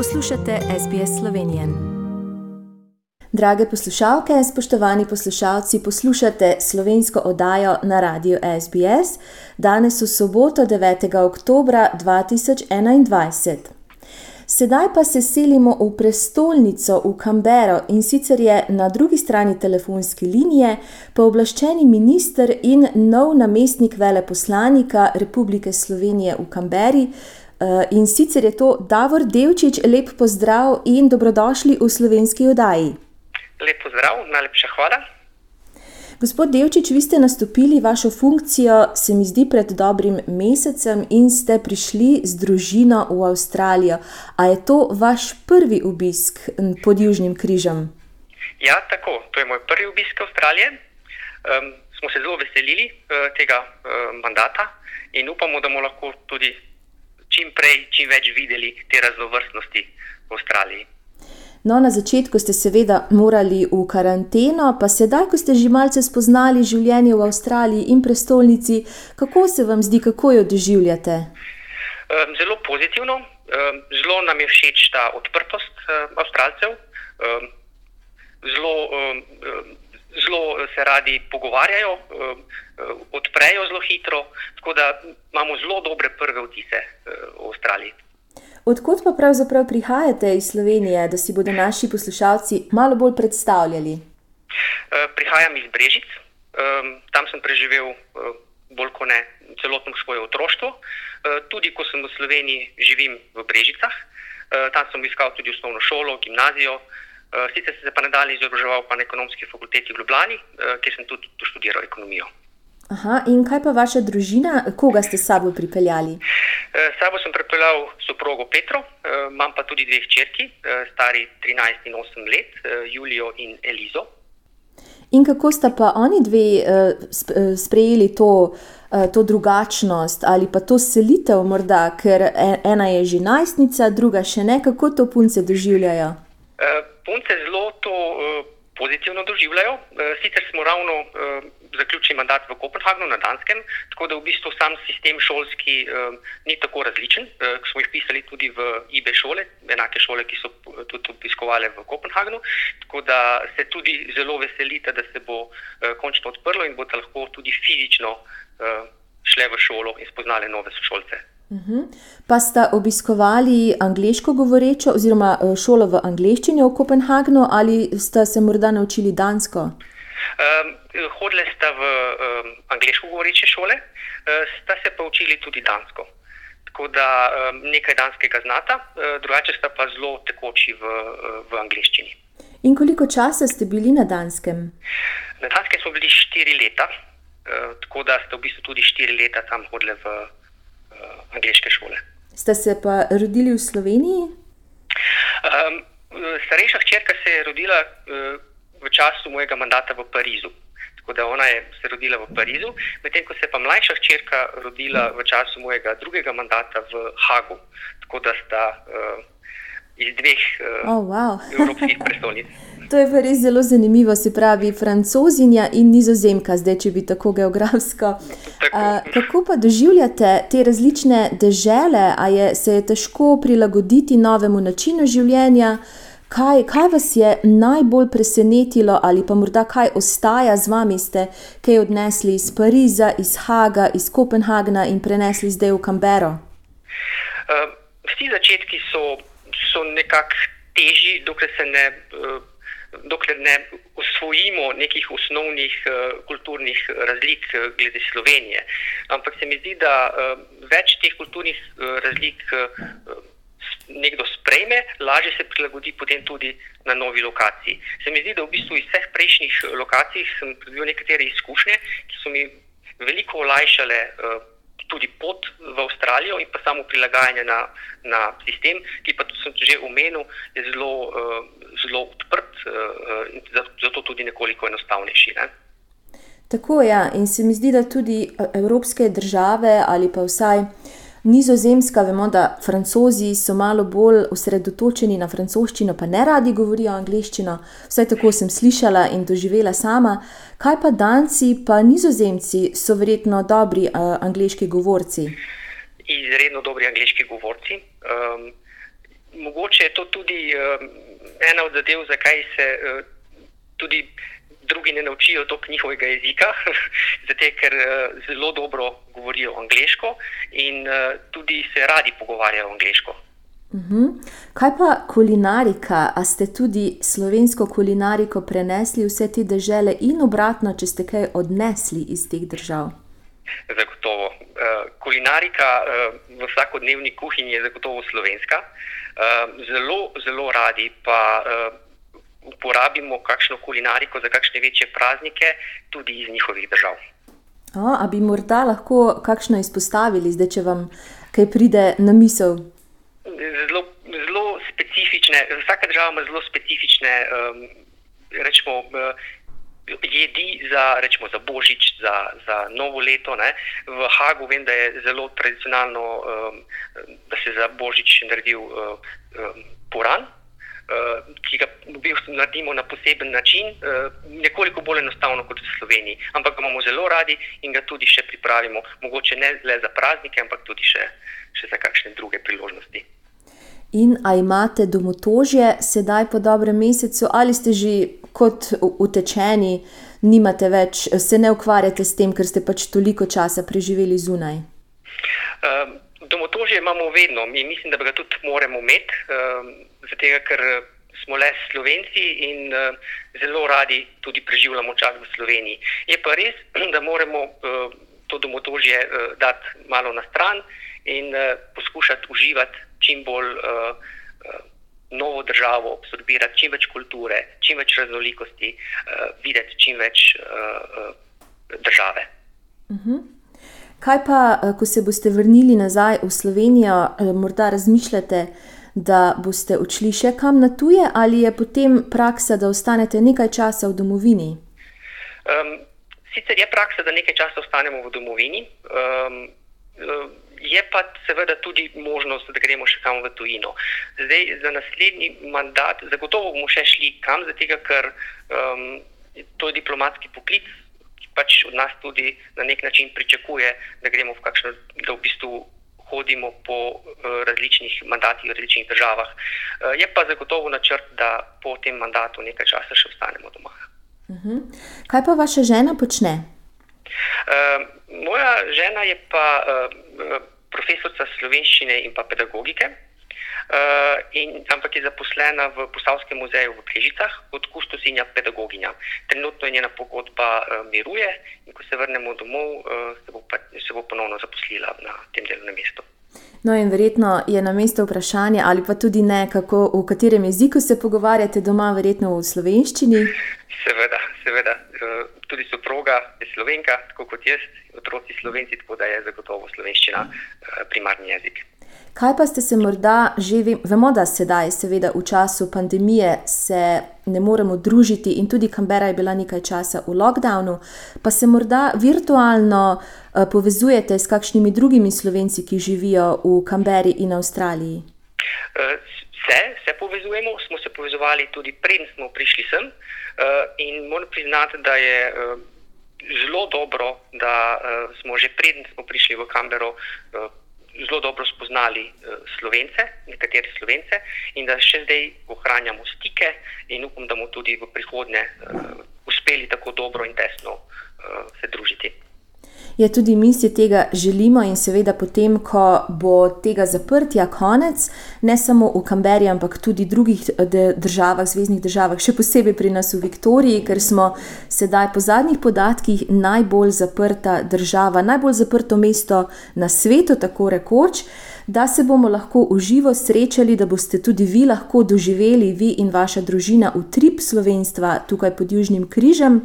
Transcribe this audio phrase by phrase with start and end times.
[0.00, 1.68] Poslušate SBS Slovenije.
[3.32, 9.18] Drage poslušalke, spoštovani poslušalci, poslušate slovensko oddajo na radiju SBS
[9.58, 11.26] danes v soboto 9.
[11.26, 13.56] oktober 2021.
[14.46, 20.26] Sedaj pa se selimo v prestolnico v Kambero in sicer je na drugi strani telefonske
[20.26, 20.76] linije
[21.14, 27.08] pooblaščeni minister in nov namestnik veleposlanika Republike Slovenije v Kamberi.
[27.60, 32.96] Eh, in sicer je to Davor Devčič, lep pozdrav in dobrodošli v slovenski oddaji.
[33.60, 34.98] Lep pozdrav, najlepša hvala.
[36.24, 41.60] Gospod Devčič, vi ste nastopili vašo funkcijo, se mi zdi, pred dobrim mesecem in ste
[41.60, 44.00] prišli z družino v Avstralijo.
[44.40, 46.40] A je to vaš prvi obisk
[46.84, 47.92] pod Južnim križem?
[48.64, 49.20] Ja, tako.
[49.32, 50.68] To je moj prvi obisk Avstralije.
[51.44, 54.64] Um, smo se zelo veselili uh, tega uh, mandata
[55.12, 56.69] in upamo, da bomo lahko tudi
[57.30, 59.82] čim prej, čim več videli te raznovrstnosti
[60.28, 60.86] v Avstraliji.
[61.64, 66.64] No, na začetku ste seveda morali v karanteno, pa sedaj, ko ste že malce spoznali
[66.64, 68.80] življenje v Avstraliji in prestolnici,
[69.20, 71.16] kako se vam zdi, kako jo doživljate?
[72.40, 73.20] Zelo pozitivno,
[73.92, 75.84] zelo nam je všeč ta odprtost
[76.16, 76.80] Avstralcev,
[78.56, 78.74] zelo
[80.24, 85.00] zelo eh, se radi pogovarjajo, eh, eh, odprejo zelo hitro, tako da
[85.32, 86.80] imamo zelo dobre prve vtise
[87.38, 87.92] v Avstraliji.
[88.64, 93.94] Odkud pa pravzaprav prihajate iz Slovenije, da si bodo naši poslušalci malo bolj predstavljali?
[95.16, 96.08] Prihajam iz Brežic,
[97.14, 97.94] tam sem preživel
[98.70, 99.20] bolj kot ne
[99.62, 100.68] celotno svoje otroštvo.
[101.48, 103.94] Tudi ko sem v Sloveniji, živim v Brežicah,
[104.76, 106.80] tam sem iskal tudi osnovno šolo, gimnazijo,
[107.54, 111.28] sicer sem se pa nadalje izobraževal na ekonomski fakulteti v Ljubljani, eh, kjer sem tudi
[111.50, 112.26] študiral ekonomijo.
[112.90, 116.18] Aha, in kaj pa vaša družina, koga ste s sabo pripeljali?
[116.18, 118.82] Eh, s sabo sem pripeljal soprogo Petro,
[119.30, 120.50] imam pa tudi dve hčerki,
[120.92, 122.50] stari 13 in 8 let,
[122.90, 124.06] Julijo in Elizo.
[125.10, 126.46] In kako sta pa oni dve
[127.56, 128.54] sprejeli to,
[129.14, 134.44] to drugačnost ali pa to selitev, morda, ker e, ena je že najstnica, druga še
[134.44, 136.14] ne, kako to punce doživljajo?
[137.10, 138.46] Punce zelo to uh,
[138.80, 139.72] pozitivno doživljajo.
[139.74, 139.80] Uh,
[140.22, 141.08] sicer smo ravno uh,
[141.78, 143.58] zaključili mandat v Kopenhagnu na Danskem,
[143.90, 146.14] tako da v bistvu sam sistem šolski uh,
[146.46, 147.24] ni tako različen.
[147.26, 148.60] Uh, smo jih pisali tudi v
[148.98, 149.42] IB šole,
[149.74, 150.48] enake šole, ki so
[150.92, 152.38] tudi obiskovali v Kopenhagnu.
[152.86, 153.18] Tako da
[153.56, 155.50] se tudi zelo veselite, da se bo uh,
[156.02, 158.86] končno odprlo in bodo lahko tudi fizično uh,
[159.26, 161.29] šle v šolo in spoznali nove sošolce.
[161.50, 161.90] Uhum.
[162.28, 168.40] Pa sta obiskovali angliško govorečo oziroma eh, šolo v angleščini v Kopenhagnu ali sta se
[168.40, 169.60] morda naučili dansko?
[169.60, 170.68] Um,
[171.18, 176.06] hodile sta v um, angliško govoreče šole, uh, sta se pa učili tudi dansko.
[176.70, 180.96] Tako da um, nekaj danskega znata, uh, drugače sta pa zelo tekoči v,
[181.50, 182.12] v angliščini.
[182.62, 184.70] In koliko časa ste bili na danskem?
[185.42, 189.42] Na danskem smo bili štiri leta, uh, tako da sta v bistvu tudi štiri leta
[189.50, 190.28] tam hodile v uh,
[191.34, 191.96] angliške šole.
[192.34, 194.22] Ste se pa rodili v Sloveniji?
[195.40, 195.74] Um,
[196.46, 198.40] starejša hčerka se je rodila uh,
[198.82, 200.50] v času mojega mandata v Parizu.
[200.98, 202.74] Tako da ona je se rodila v Parizu,
[203.04, 207.56] medtem ko se je pa mlajša hčerka rodila v času mojega drugega mandata v Hagu.
[208.06, 209.18] Tako da sta uh,
[209.96, 210.42] iz dveh
[210.84, 211.32] uh, oh, wow.
[211.52, 212.46] evropskih prestolnic.
[212.90, 217.30] To je pa res zelo zanimivo, se pravi, francozinja in nizozemka, zdaj, če bi tako
[217.36, 218.16] geografsko.
[218.18, 218.70] Tako.
[218.74, 225.06] Uh, kako pa doživljate te različne dežele, ali je, se je težko prilagoditi novemu načinu
[225.06, 225.76] življenja?
[226.34, 231.28] Kaj, kaj vas je najbolj presenetilo, ali pa morda kaj ostaja z vami, ste
[231.62, 236.36] kaj odnesli iz Pariza, iz Haga, iz Kopenhagna in prenesli zdaj v Kambero?
[237.46, 237.66] Uh,
[238.10, 239.18] vsi začetki so,
[239.70, 241.90] so nekako težji, dokler se ne.
[242.18, 242.49] Uh,
[243.04, 243.54] dokler ne
[243.94, 246.78] usvojimo nekih osnovnih uh, kulturnih
[247.10, 248.64] razlik uh, glede Slovenije.
[249.08, 250.38] Ampak se mi zdi, da uh,
[250.70, 253.18] več teh kulturnih uh, razlik uh,
[253.88, 256.54] nekdo sprejme, lažje se prilagodi potem tudi
[256.84, 257.80] na novi lokaciji.
[258.04, 261.76] Se mi zdi, da v bistvu iz vseh prejšnjih lokacij sem pridobil nekatere izkušnje,
[262.08, 262.46] ki so mi
[262.98, 264.00] veliko olajšale.
[264.18, 264.40] Uh,
[264.90, 267.60] Tudi pot v Avstralijo in pa samo prilagajanje na,
[268.10, 270.24] na sistem, ki pa, kot sem že omenil,
[270.56, 271.44] je zelo, uh,
[271.78, 273.29] zelo odprt uh, in
[273.82, 275.34] zato tudi nekoliko enostavnejši.
[275.36, 275.48] Ne?
[276.50, 277.10] Tako je, ja.
[277.14, 280.58] in se mi zdi, da tudi eh, evropske države ali pa vsaj
[281.22, 287.58] nizozemska, vemo, da francozi so malo bolj osredotočeni na francoščino, pa ne radi govorijo angliščino.
[287.88, 290.16] Vsaj tako sem slišala in doživela sama.
[290.58, 295.28] Kaj pa danci, pa nizozemci so verjetno dobri uh, angliški govorci?
[296.06, 297.78] Izredno dobri angliški govorci.
[298.10, 298.50] Um,
[299.44, 300.40] mogoče je to tudi
[301.52, 302.66] ena od zadev, zakaj se
[303.80, 304.04] tudi
[304.70, 306.52] drugi ne naučijo toliko njihovega jezika,
[307.28, 307.74] zato ker
[308.28, 310.14] zelo dobro govorijo angliško
[310.52, 310.86] in
[311.30, 313.16] tudi se radi pogovarjajo angliško.
[313.72, 314.20] Uhum.
[314.54, 316.12] Kaj pa kulinarika?
[316.16, 322.02] A ste tudi slovensko kulinariko prenesli vse te države in obratno, če ste kaj odnesli
[322.14, 322.90] iz teh držav?
[323.68, 324.26] Zagotovo.
[324.60, 328.58] Uh, kulinarika uh, v vsakodnevni kuhinji je zagotovo slovenska.
[328.58, 331.78] Uh, zelo, zelo radi pa uh,
[332.42, 335.54] uporabimo kakšno kulinariko za kakšne večje praznike,
[335.90, 336.96] tudi iz njihovih držav.
[337.74, 340.88] O, a bi morda lahko kakšno izpostavili, zdaj, če vam
[341.32, 342.58] kaj pride na misel?
[343.66, 343.84] zelo,
[344.26, 347.68] zelo specifične, vsaka država ima zelo specifične um,
[348.30, 349.14] rečemo, uh,
[350.02, 352.14] jedi za, rečemo, za božič, za,
[352.46, 353.36] za novo leto.
[353.36, 353.54] Ne.
[353.86, 356.64] V Hagu vem, da je zelo tradicionalno, um,
[357.30, 360.26] da se za božič naredil uh, um, poran.
[360.90, 361.68] Uh, ki ga
[362.34, 364.10] naredimo na poseben način, uh,
[364.42, 368.24] nekoliko bolj enostavno kot v Sloveniji, ampak ga imamo zelo radi in ga tudi še
[368.26, 371.06] pripravimo, mogoče ne le za praznike, ampak tudi še,
[371.54, 373.04] še za kakšne druge priložnosti.
[373.92, 377.94] In a imate domotožje sedaj po dobrem mesecu, ali ste že
[378.32, 379.80] kot utečeni,
[380.22, 384.62] nimate več, se ne ukvarjate s tem, ker ste pač toliko časa preživeli zunaj?
[385.66, 385.98] Um,
[386.30, 389.74] domotožje imamo vedno, mi mislim, da ga tudi moramo imeti, um,
[390.10, 390.60] zato ker
[391.24, 392.96] smo le Slovenci in uh,
[393.40, 395.78] zelo radi tudi preživljamo čas v Sloveniji.
[396.06, 396.54] Je pa res,
[396.94, 397.92] da moramo uh,
[398.30, 398.98] to domotožje
[399.38, 400.62] dati malo na stran
[401.04, 401.34] in
[401.74, 403.56] poskušati uživati čim bolj
[405.10, 408.70] novo državo, absorbirati čim več kulture, čim več raznolikosti,
[409.42, 410.36] videti čim več
[411.82, 412.28] države.
[412.86, 413.10] Uh mhm.
[413.10, 413.39] -huh.
[414.00, 414.40] Kaj pa,
[414.78, 416.96] ko se boste vrnili nazaj v Slovenijo,
[417.36, 418.46] morda razmišljate,
[418.94, 423.90] da boste odšli še kam na tuje, ali je potem praksa, da ostanete nekaj časa
[423.92, 424.50] v domovini?
[425.44, 425.70] Um,
[426.34, 428.64] sicer je praksa, da nekaj časa ostanemo v domovini.
[428.88, 429.38] Um,
[430.60, 433.72] je pa seveda tudi možnost, da gremo še kam v tujino.
[434.16, 438.12] Zdaj, za naslednji mandat, zagotovo bomo še šli kam, zato ker
[438.48, 439.00] um,
[439.56, 440.66] to je diplomatski poklic,
[441.40, 443.68] pač od nas tudi na nek način pričakuje,
[444.04, 444.76] da gremo v kakšno,
[445.06, 445.66] da v bistvu.
[446.10, 449.28] Hodimo po uh, različnih mandatih v različnih državah.
[449.30, 453.70] Uh, je pa zagotovo načrt, da po tem mandatu nekaj časa še ostanemo doma.
[453.70, 454.48] Uh mhm.
[454.50, 454.58] -huh.
[455.06, 456.32] Kaj pa vaša žena počne?
[457.46, 457.86] Uh,
[458.26, 460.42] moja žena je pa uh,
[460.74, 462.90] profesorica slovenščine in pa pedagogike,
[463.70, 468.92] uh, in, ampak je zaposlena v Posavskem muzeju v Križicah kot kustosinja pedagoginja.
[469.30, 471.30] Trenutno je njena pogodba uh, miruje
[471.66, 475.46] in ko se vrnemo domov, uh, se, bo pa, se bo ponovno zaposlila na tem
[475.46, 476.02] delovnem mestu.
[476.62, 480.80] No, in verjetno je na mestu vprašanje, ali pa tudi ne, kako, v katerem jeziku
[480.80, 483.22] se pogovarjate doma, verjetno v slovenščini.
[483.80, 484.76] Seveda, seveda.
[485.48, 487.64] Tudi soproga je slovenka, tako kot jaz,
[487.96, 490.26] otroci slovenci, tako da je zagotovo slovenščina
[490.92, 491.64] primarni jezik.
[492.14, 497.40] Kaj pa ste se morda že, vemo, da sedaj, seveda v času pandemije, se ne
[497.40, 500.78] moremo družiti in tudi Kambera je bila nekaj časa v lockdownu,
[501.22, 507.32] pa se morda virtualno uh, povezujete s kakšnimi drugimi slovenci, ki živijo v Kamberi in
[507.32, 508.02] Avstraliji?
[508.02, 508.98] Uh,
[509.46, 512.94] se, se povezujemo, smo se povezovali tudi pred, smo prišli sem uh,
[513.78, 515.18] in moram priznati, da je.
[515.34, 515.60] Uh,
[516.20, 520.52] Zelo dobro, da uh, smo že predtem prišli v Kambero, uh,
[520.94, 524.20] zelo dobro spoznali uh, slovence, nekatere slovence,
[524.54, 526.54] in da še zdaj ohranjamo stike,
[526.88, 531.68] in upam, da bomo tudi v prihodnje uh, uspeli tako dobro in tesno uh, se
[531.68, 532.12] družiti.
[533.00, 538.10] Ja, tudi mi si tega želimo, in seveda, potem, ko bo tega zaprtja konec,
[538.42, 540.42] ne samo v Kamberi, ampak tudi v drugih
[540.96, 544.34] državah, zvezdnih državah, še posebej pri nas v Viktoriji, ker smo
[544.68, 549.46] sedaj po zadnjih podatkih najbolj zaprta država, najbolj zaprto mesto
[549.80, 551.24] na svetu, tako rekoč.
[551.70, 556.40] Da se bomo lahko uživo srečali, da boste tudi vi lahko doživeli, vi in vaša
[556.44, 559.62] družina, utrip slovenstva tukaj pod Južnim križem.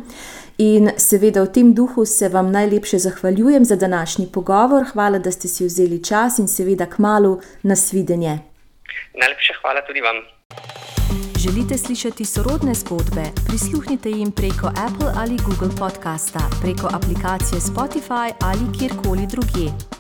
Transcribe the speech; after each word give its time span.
In 0.58 0.92
seveda 0.98 1.44
v 1.44 1.52
tem 1.52 1.74
duhu 1.74 2.06
se 2.06 2.30
vam 2.30 2.52
najlepše 2.52 3.00
zahvaljujem 3.00 3.66
za 3.66 3.76
današnji 3.76 4.28
pogovor. 4.34 4.86
Hvala, 4.94 5.20
da 5.20 5.32
ste 5.32 5.48
si 5.48 5.66
vzeli 5.66 6.04
čas 6.04 6.40
in 6.40 6.48
seveda 6.48 6.86
k 6.86 6.98
malu 6.98 7.40
nasvidenje. 7.64 8.40
Najlepša 9.20 9.54
hvala 9.62 9.82
tudi 9.88 10.02
vam. 10.02 10.16
Želite 11.40 11.78
slišati 11.78 12.26
sorodne 12.26 12.74
zgodbe? 12.74 13.24
Prisluhnite 13.48 14.10
jim 14.10 14.32
preko 14.32 14.68
Apple 14.68 15.12
ali 15.18 15.38
Google 15.46 15.76
podcasta, 15.80 16.40
preko 16.62 16.88
aplikacije 16.94 17.60
Spotify 17.60 18.32
ali 18.42 18.80
kjerkoli 18.80 19.28
drugje. 19.28 19.95